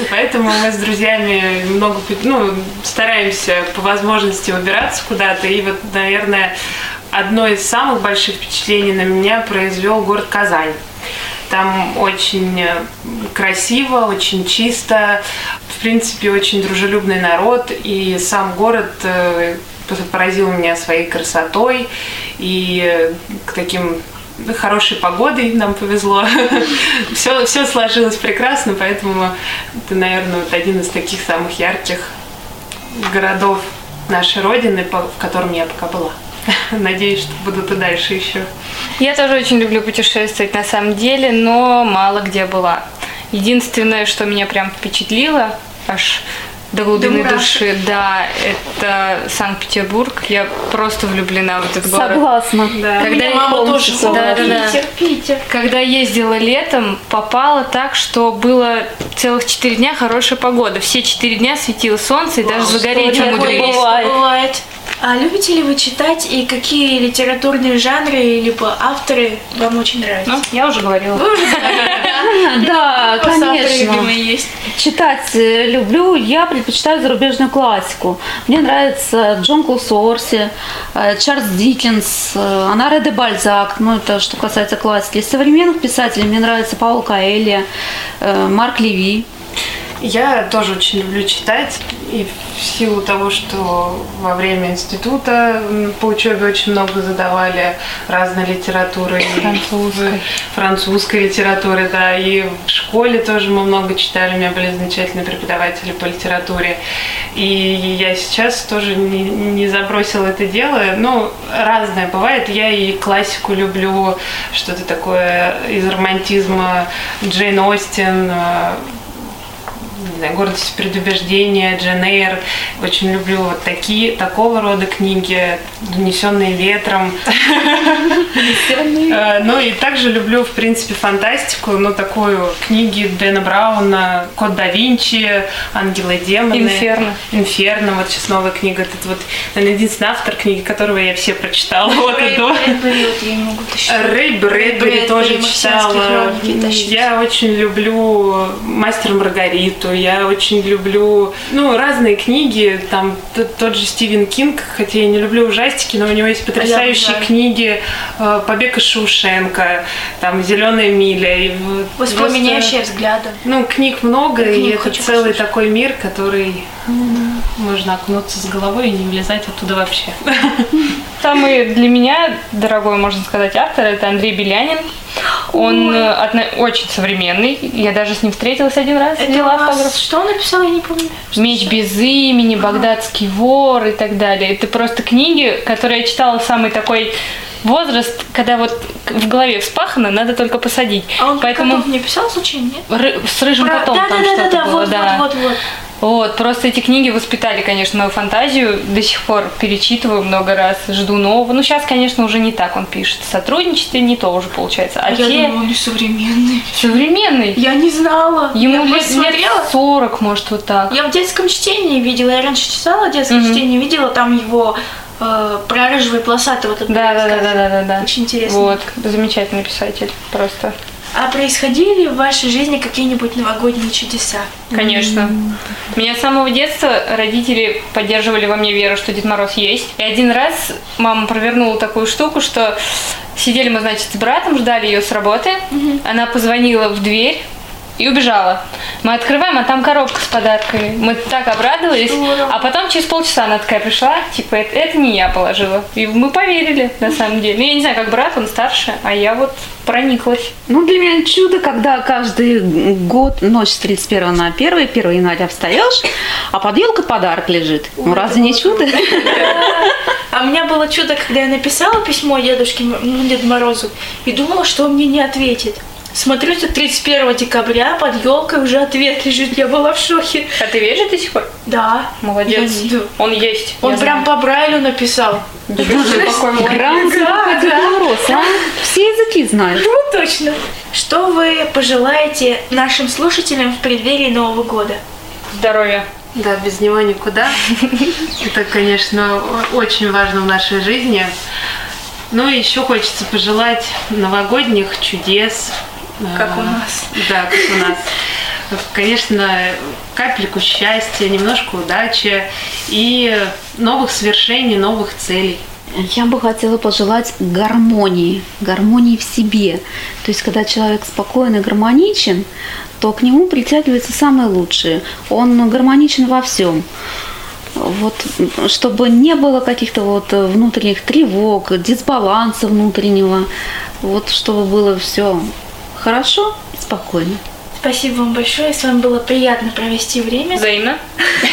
[0.10, 5.48] Поэтому мы с друзьями много ну, стараемся по возможности выбираться куда-то.
[5.48, 6.56] И вот, наверное,
[7.12, 10.74] одно из самых больших впечатлений на меня произвел город Казань.
[11.50, 12.82] Там очень э,
[13.34, 15.22] красиво, очень чисто,
[15.70, 19.56] в принципе, очень дружелюбный народ, и сам город э,
[20.12, 21.88] поразил меня своей красотой
[22.38, 23.14] и э,
[23.46, 24.02] к таким
[24.58, 26.26] хорошей погодой нам повезло.
[27.14, 29.32] все, все сложилось прекрасно, поэтому
[29.76, 32.00] это, наверное, вот один из таких самых ярких
[33.14, 33.60] городов
[34.10, 36.12] нашей Родины, в котором я пока была.
[36.72, 38.46] Надеюсь, что будут и дальше еще.
[39.00, 42.84] Я тоже очень люблю путешествовать на самом деле, но мало где была.
[43.32, 45.58] Единственное, что меня прям впечатлило,
[45.88, 46.22] аж
[46.74, 50.24] до глубины души, да, это Санкт-Петербург.
[50.28, 52.12] Я просто влюблена в этот город.
[52.12, 52.70] Согласна.
[52.82, 52.98] Да.
[52.98, 54.72] Когда Меня я мама тоже полностью говорит, согласна.
[54.72, 55.38] Питер, Питер.
[55.48, 58.84] Когда ездила летом, попала так, что было
[59.16, 60.82] целых четыре дня хорошая погода.
[60.82, 63.76] Все четыре дня светило солнце, и даже загореть умудрились.
[63.76, 64.08] бывает.
[64.08, 64.62] Бывает.
[65.00, 70.32] А любите ли вы читать и какие литературные жанры либо авторы вам очень нравятся?
[70.32, 71.16] Ну, я уже говорила.
[71.16, 73.96] Вы уже говорили, Да, конечно.
[74.78, 78.20] Читать э, люблю, я предпочитаю зарубежную классику.
[78.48, 80.50] Мне нравится Джон Клусорси,
[80.94, 85.20] э, Чарльз Диккенс, э, Анаре де Бальзак, ну это что касается классики.
[85.20, 87.64] Из современных писателей мне нравится Паул Каэлья,
[88.20, 89.26] э, Марк Леви.
[90.02, 91.80] Я тоже очень люблю читать,
[92.12, 95.62] и в силу того, что во время института
[96.00, 99.22] по учебе очень много задавали разной литературы.
[99.42, 100.22] Французской.
[100.56, 105.92] Французской литературы, да, и в школе тоже мы много читали, у меня были замечательные преподаватели
[105.92, 106.78] по литературе.
[107.36, 107.46] И
[108.00, 110.82] я сейчас тоже не, не забросила это дело.
[110.98, 112.50] Ну, разное бывает.
[112.50, 114.18] Я и классику люблю,
[114.54, 116.88] что-то такое из романтизма.
[117.24, 118.32] Джейн Остин,
[120.18, 122.40] не знаю, «Гордость и предубеждение», «Джен Эйр».
[122.82, 125.58] Очень люблю вот такие, такого рода книги,
[125.96, 127.14] «Унесенные ветром».
[129.10, 134.68] Э, Ну и также люблю, в принципе, фантастику, ну, такую книги Дэна Брауна, «Код да
[134.68, 136.62] Винчи», «Ангелы и демоны».
[136.62, 137.16] «Инферно».
[137.32, 138.84] «Инферно», вот сейчас новая книга.
[138.84, 139.18] Это вот,
[139.56, 142.48] наверное, единственный автор книги, которого я все прочитала от и до.
[142.48, 142.58] Вот.
[144.12, 146.34] Рэй Брэдбери тоже «Марсианские читала.
[146.42, 146.92] хроники» тащить.
[146.92, 153.16] Я очень люблю «Мастер Маргариту», я очень люблю, ну, разные книги, там
[153.60, 157.26] тот же Стивен Кинг, хотя я не люблю ужастики, но у него есть потрясающие обожаю.
[157.26, 157.82] книги
[158.20, 159.86] э, «Побег из Шоушенка»,
[160.22, 161.38] там «Зеленая миля».
[161.38, 161.52] И
[161.98, 163.30] Воспламеняющие просто, взгляды.
[163.46, 165.38] Ну, книг много, и книг это целый послушать.
[165.38, 166.64] такой мир, который
[167.58, 170.14] можно окунуться с головой и не влезать оттуда вообще.
[171.22, 174.78] Самый для меня дорогой, можно сказать, автор это Андрей Белянин.
[175.54, 177.58] Он э, отно- очень современный.
[177.74, 179.96] Я даже с ним встретилась один раз, Это взяла автограф.
[179.96, 181.10] Что он написал, я не помню.
[181.32, 181.72] Что Меч это?
[181.72, 184.54] без имени, Багдадский вор и так далее.
[184.54, 187.14] Это просто книги, которые я читала самый такой
[187.68, 188.72] возраст, когда вот
[189.06, 191.04] в голове вспахано, надо только посадить.
[191.20, 192.84] А он Поэтому котов не писал случайно, нет?
[192.90, 195.16] ры- с рыжим Про- котом да, там да, да, что-то да, было, вот, да.
[195.20, 195.58] вот, вот, вот.
[196.00, 198.80] Вот, просто эти книги воспитали, конечно, мою фантазию.
[198.84, 201.54] До сих пор перечитываю много раз, жду нового.
[201.54, 203.18] Ну, сейчас, конечно, уже не так он пишет.
[203.28, 205.00] В сотрудничестве не то уже получается.
[205.04, 206.64] А Я те думала, он современный.
[206.76, 207.54] современный.
[207.58, 208.52] Я не знала.
[208.54, 209.64] Ему я лет, лет смотрела.
[209.72, 210.94] 40, может, вот так.
[210.94, 213.52] Я в детском чтении видела, я раньше читала детское Мгм.
[213.52, 214.78] чтение, видела там его
[215.20, 216.76] э, про рыжего и полосатого.
[216.76, 218.02] вот Да, да, да, да, да, да, да.
[218.04, 218.60] Очень интересно.
[218.60, 220.74] Вот, замечательный писатель, просто.
[221.16, 224.40] А происходили ли в вашей жизни какие-нибудь новогодние чудеса?
[224.70, 225.30] Конечно.
[225.96, 229.88] Меня с самого детства родители поддерживали во мне веру, что Дед Мороз есть.
[229.98, 232.78] И один раз мама провернула такую штуку, что
[233.36, 235.50] сидели мы, значит, с братом, ждали ее с работы.
[236.04, 237.44] Она позвонила в дверь
[237.98, 238.62] и убежала.
[239.04, 240.96] Мы открываем, а там коробка с подарками.
[240.98, 242.12] Мы так обрадовались.
[242.12, 242.50] Здорово.
[242.52, 245.84] А потом через полчаса она такая пришла, типа, это, это не я положила.
[245.96, 247.58] И мы поверили, на самом деле.
[247.58, 249.54] Ну, я не знаю, как брат, он старше, а я вот
[249.86, 250.52] прониклась.
[250.68, 252.60] Ну, для меня чудо, когда каждый
[252.96, 256.02] год, ночь с 31 на 1, 1 января встаешь,
[256.52, 257.90] а под елкой подарок лежит.
[257.98, 258.86] Ну, разве не чудо?
[260.30, 263.90] А у меня было чудо, когда я написала письмо дедушке, ну, Деду Морозу,
[264.26, 265.78] и думала, что он мне не ответит.
[266.14, 269.58] Смотрю, тут 31 декабря под елкой уже ответ лежит.
[269.58, 270.48] Я была в шоке.
[270.60, 271.48] А ты веришь до сих пор?
[271.66, 272.10] Да.
[272.22, 272.72] Молодец.
[272.82, 273.02] Я-.
[273.20, 273.76] Он есть.
[273.82, 275.44] Он я прям по Брайлю написал.
[275.68, 277.80] Грант Да, да.
[278.30, 278.44] А?
[278.82, 279.84] Все языки знают.
[279.86, 280.54] Ну, точно.
[280.94, 284.96] Что вы пожелаете нашим слушателям в преддверии Нового года?
[285.54, 286.06] Здоровья.
[286.36, 287.50] Да, без него никуда.
[288.46, 289.42] Это, конечно,
[289.74, 291.26] очень важно в нашей жизни.
[292.32, 295.72] Ну и еще хочется пожелать новогодних чудес.
[296.20, 297.06] Как у нас.
[297.30, 297.98] Да, как у нас.
[298.94, 299.48] Конечно,
[300.14, 302.44] капельку счастья, немножко удачи
[302.90, 303.38] и
[303.78, 305.58] новых свершений, новых целей.
[306.16, 309.78] Я бы хотела пожелать гармонии, гармонии в себе.
[310.26, 312.44] То есть, когда человек спокойно гармоничен,
[313.00, 315.02] то к нему притягивается самое лучшее.
[315.30, 316.84] Он гармоничен во всем.
[317.76, 318.16] Вот,
[318.68, 323.46] чтобы не было каких-то вот внутренних тревог, дисбаланса внутреннего.
[324.02, 325.40] Вот, чтобы было все
[326.08, 327.36] хорошо и спокойно.
[327.82, 328.74] Спасибо вам большое.
[328.74, 330.56] С вами было приятно провести время.
[330.56, 330.98] Взаимно.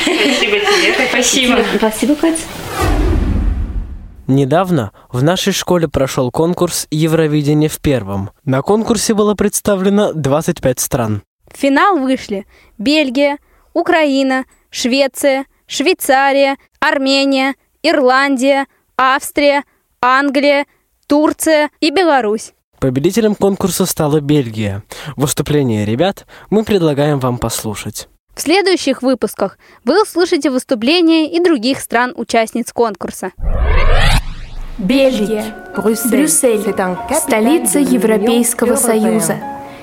[0.04, 0.94] Спасибо тебе.
[1.08, 1.58] Спасибо.
[1.76, 2.38] Спасибо, Катя.
[4.28, 8.30] Недавно в нашей школе прошел конкурс Евровидение в первом.
[8.44, 11.22] На конкурсе было представлено 25 стран.
[11.52, 12.46] В финал вышли
[12.78, 13.38] Бельгия,
[13.72, 19.64] Украина, Швеция, Швейцария, Армения, Ирландия, Австрия,
[20.00, 20.66] Англия,
[21.08, 22.53] Турция и Беларусь.
[22.84, 24.82] Победителем конкурса стала Бельгия.
[25.16, 28.08] Выступление ребят мы предлагаем вам послушать.
[28.36, 33.32] В следующих выпусках вы услышите выступления и других стран-участниц конкурса.
[34.76, 35.46] Бельгия,
[36.10, 36.62] Брюссель,
[37.14, 39.38] столица Европейского Союза.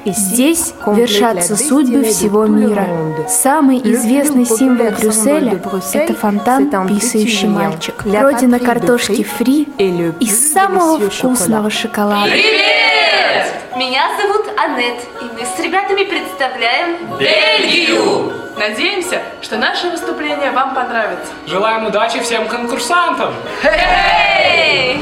[0.05, 2.87] Здесь вершатся судьбы всего мира.
[3.27, 5.61] Самый известный символ Брюсселя–
[5.93, 12.31] это фонтан «Писающий мальчик», родина картошки фри и самого вкусного шоколада.
[13.75, 18.31] Меня зовут Аннет, и мы с ребятами представляем Бельгию!
[18.57, 21.31] Надеемся, что наше выступление вам понравится.
[21.47, 23.33] Желаем удачи всем конкурсантам!
[23.63, 25.01] Эй!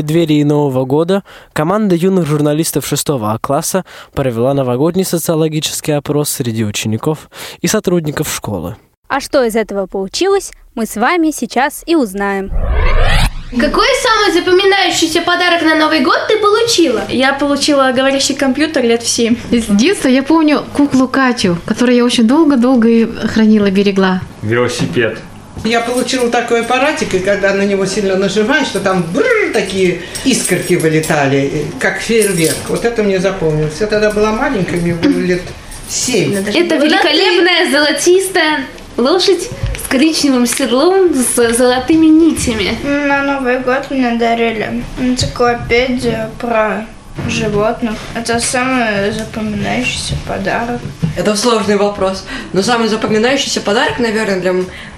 [0.00, 3.84] Преддверии Нового года команда юных журналистов 6 А класса
[4.14, 7.28] провела новогодний социологический опрос среди учеников
[7.60, 8.76] и сотрудников школы.
[9.08, 12.50] А что из этого получилось, мы с вами сейчас и узнаем.
[13.50, 17.02] Какой самый запоминающийся подарок на Новый год ты получила?
[17.10, 19.36] Я получила говорящий компьютер лет в 7.
[19.50, 24.22] С детства я помню куклу Катю, которую я очень долго-долго и хранила, берегла.
[24.40, 25.18] Велосипед.
[25.64, 30.74] Я получила такой аппаратик, и когда на него сильно нажимаешь, что там бррр, такие искорки
[30.74, 32.56] вылетали, как фейерверк.
[32.68, 33.80] Вот это мне запомнилось.
[33.80, 35.42] Я тогда была маленькая, мне было лет
[35.88, 36.34] семь.
[36.34, 39.48] Это великолепная золотистая лошадь
[39.84, 42.76] с коричневым седлом с золотыми нитями.
[42.84, 46.86] На Новый год мне дарили энциклопедию про
[47.28, 47.94] животных.
[48.14, 50.80] Это самый запоминающийся подарок.
[51.16, 52.24] Это сложный вопрос.
[52.52, 54.54] Но самый запоминающийся подарок, наверное, для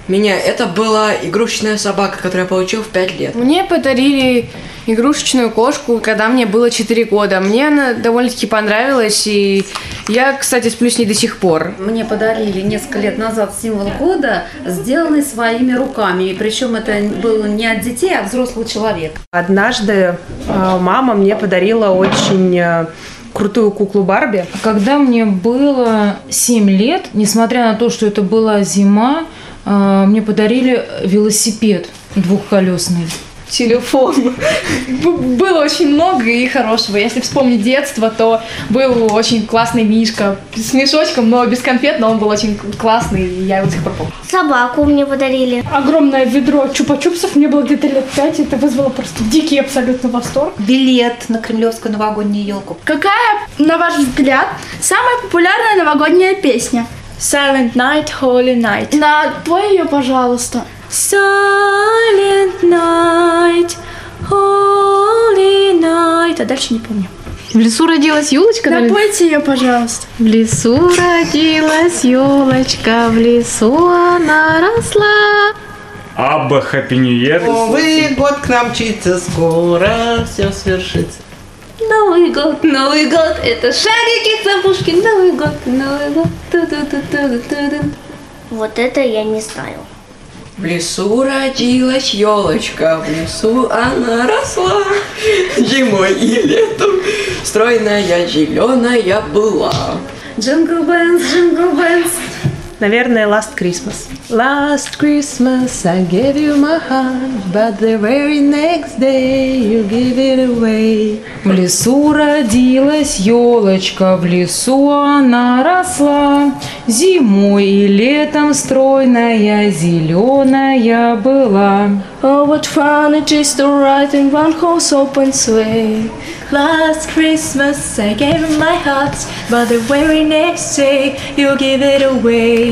[0.09, 3.35] меня это была игрушечная собака, которую я получил в 5 лет.
[3.35, 4.49] Мне подарили
[4.87, 7.41] игрушечную кошку, когда мне было 4 года.
[7.41, 9.65] Мне она довольно-таки понравилась, и
[10.09, 11.75] я, кстати, сплю с ней до сих пор.
[11.79, 16.25] Мне подарили несколько лет назад символ года, сделанный своими руками.
[16.25, 19.21] И причем это было не от детей, а от взрослого человека.
[19.31, 22.87] Однажды э, мама мне подарила очень э,
[23.33, 24.47] крутую куклу Барби.
[24.63, 29.25] Когда мне было 7 лет, несмотря на то, что это была зима,
[29.65, 33.07] мне подарили велосипед двухколесный.
[33.53, 34.35] телефон.
[34.89, 36.97] Было очень много и хорошего.
[36.97, 38.41] Если вспомнить детство, то
[38.71, 43.45] был очень классный Мишка с мешочком, но без конфет, но он был очень классный, и
[43.45, 44.13] я его до сих пор помню.
[44.29, 45.63] Собаку мне подарили.
[45.71, 50.55] Огромное ведро чупа-чупсов, мне было где-то лет пять, это вызвало просто дикий абсолютно восторг.
[50.59, 52.79] Билет на кремлевскую новогоднюю елку.
[52.85, 54.47] Какая, на ваш взгляд,
[54.81, 56.87] самая популярная новогодняя песня?
[57.19, 58.97] Silent Night, Holy Night.
[58.97, 60.65] На, пой ее, пожалуйста.
[60.91, 63.77] Silent Night,
[64.29, 66.43] Holy Night.
[66.43, 67.07] А дальше не помню.
[67.55, 68.71] В лесу родилась елочка?
[68.71, 70.07] Напойте ее, пожалуйста.
[70.19, 75.53] В лесу родилась елочка, в лесу она росла.
[76.17, 77.45] Абба Year.
[77.45, 81.22] Новый год к нам мчится, скоро все свершится.
[81.89, 86.27] Новый год, Новый год, это шарики, запушки, Новый год, Новый год.
[86.51, 87.91] Ту-ду-ду-ду-ду-ду.
[88.51, 89.79] Вот это я не знаю.
[90.59, 94.85] В лесу родилась елочка, в лесу она росла.
[95.57, 96.91] Зимой и летом
[97.43, 99.73] стройная зеленая была.
[100.39, 102.11] Jingle Bells, Jingle Bells.
[102.83, 104.09] Наверное, Last Christmas.
[104.29, 110.41] Last Christmas I gave you my heart, but the very next day you give it
[110.41, 111.23] away.
[111.45, 116.55] В лесу родилась елочка, в лесу она росла.
[116.89, 121.89] Зимой и летом стройная зеленая была.
[122.25, 126.11] Oh, what fun it is to ride in one horse open sleigh.
[126.53, 129.17] Last Christmas I gave you my heart,
[129.51, 132.72] but the very next day you give it away.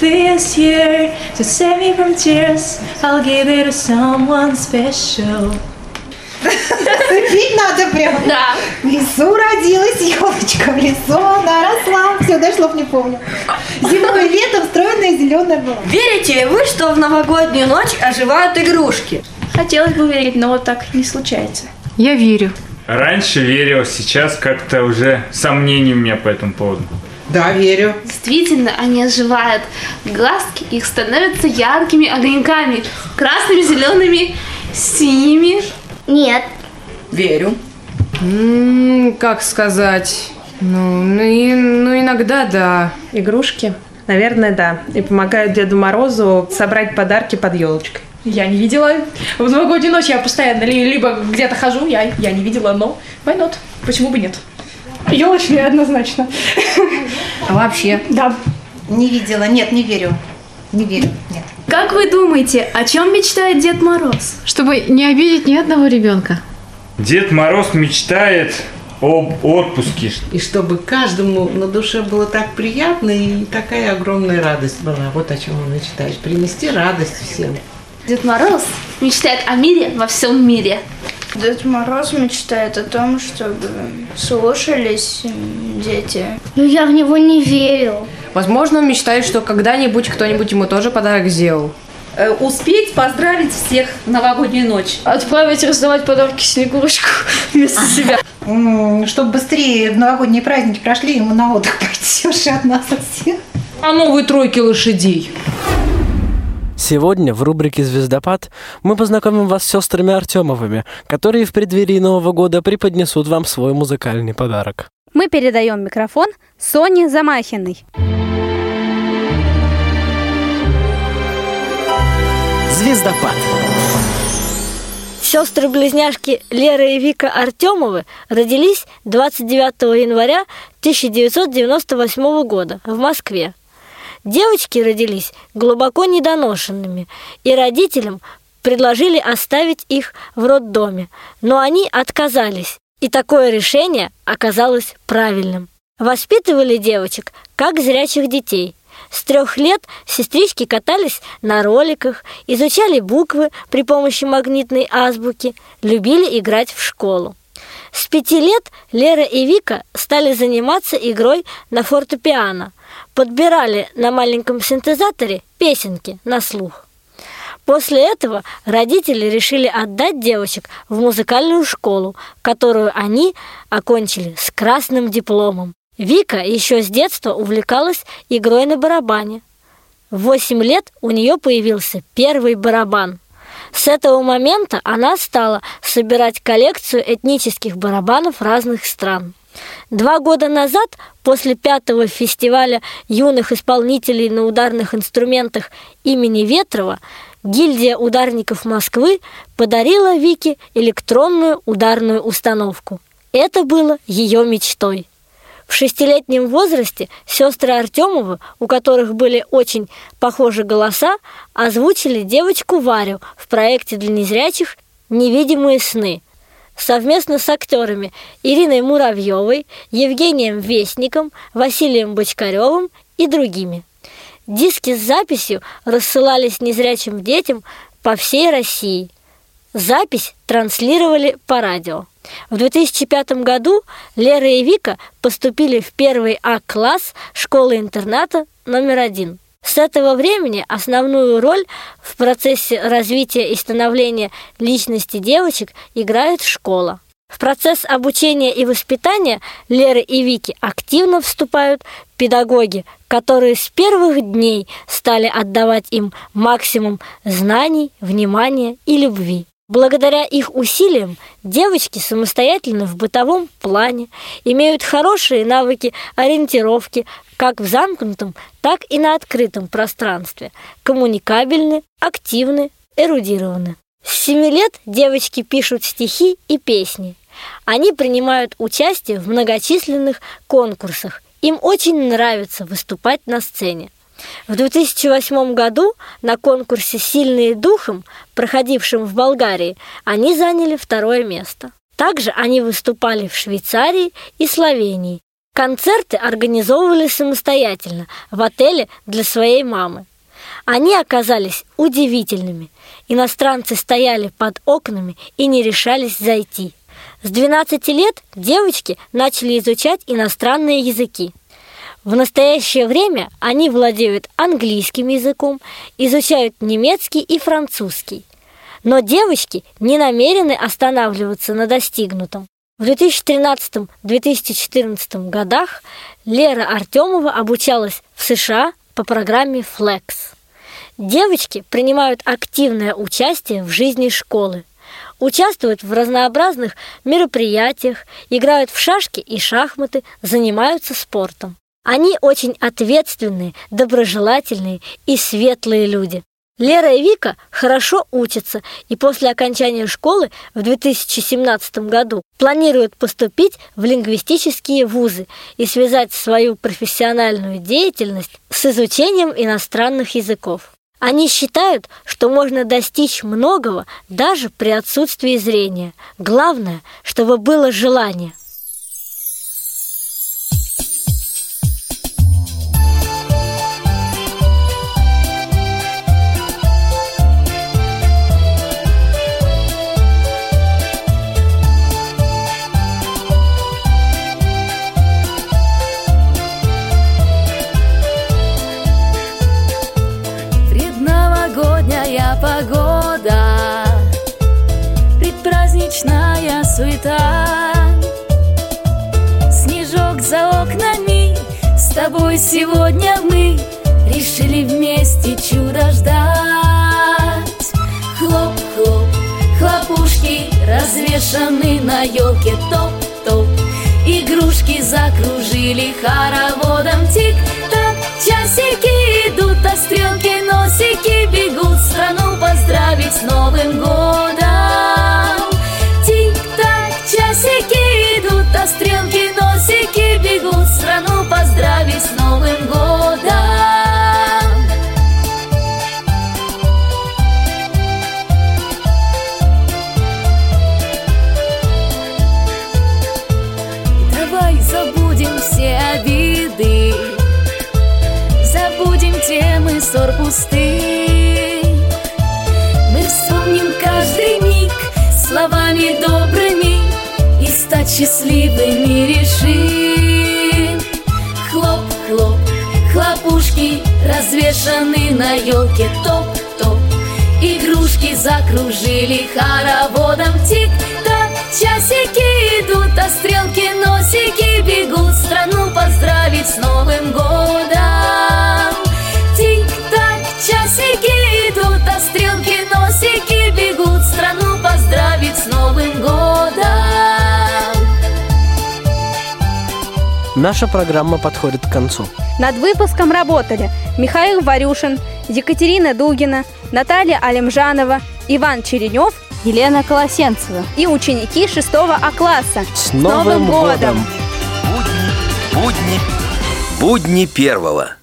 [0.00, 5.52] This year, to save me from tears, I'll give it to someone special.
[7.30, 8.14] Пить надо прям.
[8.26, 8.54] Да.
[8.82, 12.16] В лесу родилась елочка, в лесу она росла.
[12.20, 13.18] Все, дальше слов не помню.
[13.82, 15.76] Зимой и летом стройная зеленая была.
[15.86, 19.24] Верите ли вы, что в новогоднюю ночь оживают игрушки?
[19.54, 21.64] Хотелось бы верить, но вот так не случается.
[21.96, 22.52] Я верю.
[22.86, 26.82] Раньше верил, сейчас как-то уже сомнений у меня по этому поводу.
[27.30, 27.94] Да, верю.
[28.04, 29.62] Действительно, они оживают.
[30.04, 32.82] Глазки их становятся яркими огоньками.
[33.16, 34.34] Красными, зелеными,
[34.72, 35.62] синими.
[36.06, 36.42] Нет.
[37.12, 37.54] Верю.
[38.22, 40.30] М, как сказать?
[40.60, 42.92] Ну, ну, и- ну, иногда да.
[43.12, 43.74] Игрушки?
[44.06, 44.80] Наверное, да.
[44.94, 48.00] И помогают Деду Морозу собрать подарки под елочкой.
[48.24, 48.92] Я не видела.
[49.38, 53.36] В новогоднюю ночь я постоянно ли- либо где-то хожу, я, я не видела, но why
[53.38, 53.54] not?
[53.86, 54.36] Почему бы нет?
[55.10, 56.28] Елочные однозначно.
[57.48, 58.00] А вообще?
[58.10, 58.34] Да.
[58.88, 60.14] Не видела, нет, не верю.
[60.72, 61.44] Не верю, нет.
[61.66, 64.36] Как вы думаете, о чем мечтает Дед Мороз?
[64.44, 66.40] Чтобы не обидеть ни одного ребенка.
[66.98, 68.54] Дед Мороз мечтает
[69.00, 70.12] об отпуске.
[70.32, 75.10] И чтобы каждому на душе было так приятно и такая огромная радость была.
[75.14, 76.16] Вот о чем он мечтает.
[76.18, 77.56] Принести радость всем.
[78.06, 78.64] Дед Мороз
[79.00, 80.80] мечтает о мире во всем мире.
[81.34, 83.68] Дед Мороз мечтает о том, чтобы
[84.16, 86.24] слушались дети.
[86.56, 88.06] Ну я в него не верю.
[88.34, 91.72] Возможно, он мечтает, что когда-нибудь кто-нибудь ему тоже подарок сделал.
[92.16, 94.98] Э, Успеть поздравить всех в новогоднюю ночь.
[95.04, 97.08] Отправить раздавать подарки Снегурочку
[97.52, 98.18] вместо себя.
[99.06, 103.36] Чтобы быстрее новогодние праздники прошли, ему на отдых пойти уже от нас от всех.
[103.80, 105.30] А новые тройки лошадей.
[106.78, 108.50] Сегодня в рубрике «Звездопад»
[108.84, 114.32] мы познакомим вас с сестрами Артемовыми, которые в преддверии Нового года преподнесут вам свой музыкальный
[114.32, 114.88] подарок.
[115.12, 117.84] Мы передаем микрофон Соне Замахиной.
[122.74, 123.34] Звездопад.
[125.20, 130.44] Сестры-близняшки Лера и Вика Артемовы родились 29 января
[130.80, 133.52] 1998 года в Москве.
[134.28, 137.08] Девочки родились глубоко недоношенными,
[137.44, 138.20] и родителям
[138.60, 141.08] предложили оставить их в роддоме,
[141.40, 145.70] но они отказались, и такое решение оказалось правильным.
[145.98, 148.74] Воспитывали девочек как зрячих детей.
[149.10, 156.70] С трех лет сестрички катались на роликах, изучали буквы при помощи магнитной азбуки, любили играть
[156.70, 157.34] в школу.
[157.92, 162.72] С пяти лет Лера и Вика стали заниматься игрой на фортепиано,
[163.18, 166.86] подбирали на маленьком синтезаторе песенки на слух.
[167.64, 173.34] После этого родители решили отдать девочек в музыкальную школу, которую они
[173.70, 175.74] окончили с красным дипломом.
[175.98, 179.42] Вика еще с детства увлекалась игрой на барабане.
[180.12, 183.18] В 8 лет у нее появился первый барабан.
[183.72, 189.34] С этого момента она стала собирать коллекцию этнических барабанов разных стран.
[189.90, 195.70] Два года назад, после пятого фестиваля юных исполнителей на ударных инструментах
[196.04, 196.98] имени Ветрова,
[197.42, 199.20] гильдия ударников Москвы
[199.56, 203.00] подарила Вике электронную ударную установку.
[203.32, 205.06] Это было ее мечтой.
[205.66, 209.88] В шестилетнем возрасте сестры Артемовы, у которых были очень
[210.18, 211.18] похожи голоса,
[211.52, 214.78] озвучили девочку Варю в проекте для незрячих
[215.10, 216.22] «Невидимые сны»
[216.80, 218.12] совместно с актерами
[218.42, 223.82] Ириной Муравьевой, Евгением Вестником, Василием Бочкаревым и другими.
[224.46, 227.62] Диски с записью рассылались незрячим детям
[228.02, 229.10] по всей России.
[229.74, 232.06] Запись транслировали по радио.
[232.50, 233.82] В 2005 году
[234.16, 239.38] Лера и Вика поступили в первый А-класс школы-интерната номер один.
[239.68, 241.66] С этого времени основную роль
[242.00, 247.00] в процессе развития и становления личности девочек играет школа.
[247.28, 251.84] В процесс обучения и воспитания Леры и Вики активно вступают
[252.16, 259.44] педагоги, которые с первых дней стали отдавать им максимум знаний, внимания и любви.
[259.68, 264.08] Благодаря их усилиям девочки самостоятельно в бытовом плане
[264.44, 267.04] имеют хорошие навыки ориентировки
[267.36, 270.52] как в замкнутом, так и на открытом пространстве,
[270.82, 273.76] коммуникабельны, активны, эрудированы.
[274.02, 277.14] С 7 лет девочки пишут стихи и песни.
[277.66, 281.22] Они принимают участие в многочисленных конкурсах.
[281.42, 283.90] Им очень нравится выступать на сцене.
[284.46, 288.04] В 2008 году на конкурсе «Сильные духом»,
[288.34, 291.72] проходившем в Болгарии, они заняли второе место.
[291.96, 295.20] Также они выступали в Швейцарии и Словении.
[295.54, 300.06] Концерты организовывали самостоятельно в отеле для своей мамы.
[300.64, 302.70] Они оказались удивительными.
[303.08, 306.72] Иностранцы стояли под окнами и не решались зайти.
[307.22, 311.32] С 12 лет девочки начали изучать иностранные языки.
[312.04, 315.60] В настоящее время они владеют английским языком,
[315.98, 318.24] изучают немецкий и французский.
[318.84, 322.46] Но девочки не намерены останавливаться на достигнутом.
[322.78, 325.82] В 2013-2014 годах
[326.24, 330.02] Лера Артемова обучалась в США по программе Flex.
[330.96, 334.64] Девочки принимают активное участие в жизни школы,
[335.18, 341.56] участвуют в разнообразных мероприятиях, играют в шашки и шахматы, занимаются спортом.
[341.88, 346.22] Они очень ответственные, доброжелательные и светлые люди.
[346.58, 348.60] Лера и Вика хорошо учатся
[348.90, 355.26] и после окончания школы в 2017 году планируют поступить в лингвистические вузы
[355.56, 360.72] и связать свою профессиональную деятельность с изучением иностранных языков.
[360.98, 365.94] Они считают, что можно достичь многого даже при отсутствии зрения.
[366.18, 368.34] Главное, чтобы было желание.
[396.78, 397.74] Суета.
[399.50, 401.36] Снежок за окнами
[401.76, 403.58] С тобой сегодня мы
[404.14, 407.72] Решили вместе чудо ждать.
[408.18, 409.08] Хлоп-хлоп,
[409.58, 413.46] хлопушки Развешаны на елке топ-топ
[414.06, 424.47] Игрушки закружили хороводом Тик-так, часики идут, а стрелки носики бегут Страну поздравить с Новым годом
[450.28, 451.64] пустых
[452.92, 454.72] Мы вспомним каждый миг
[455.26, 456.82] Словами добрыми
[457.42, 460.80] И стать счастливыми решим.
[461.50, 462.38] Хлоп-хлоп,
[462.92, 466.78] хлопушки Развешаны на елке топ-топ
[467.42, 467.78] Игры
[468.14, 475.14] закружили хороводом Тик-так, часики идут, а стрелки носики бегут.
[475.14, 478.77] Страну поздравить с Новым годом
[480.78, 486.58] часики идут, а стрелки носики бегут Страну поздравить с Новым годом
[490.36, 492.06] Наша программа подходит к концу.
[492.38, 499.14] Над выпуском работали Михаил Варюшин, Екатерина Дугина, Наталья Алимжанова, Иван Черенев,
[499.44, 502.64] Елена Колосенцева и ученики 6 А класса.
[502.72, 504.06] С Новым годом!
[505.52, 505.98] Будни,
[506.78, 507.97] будни первого.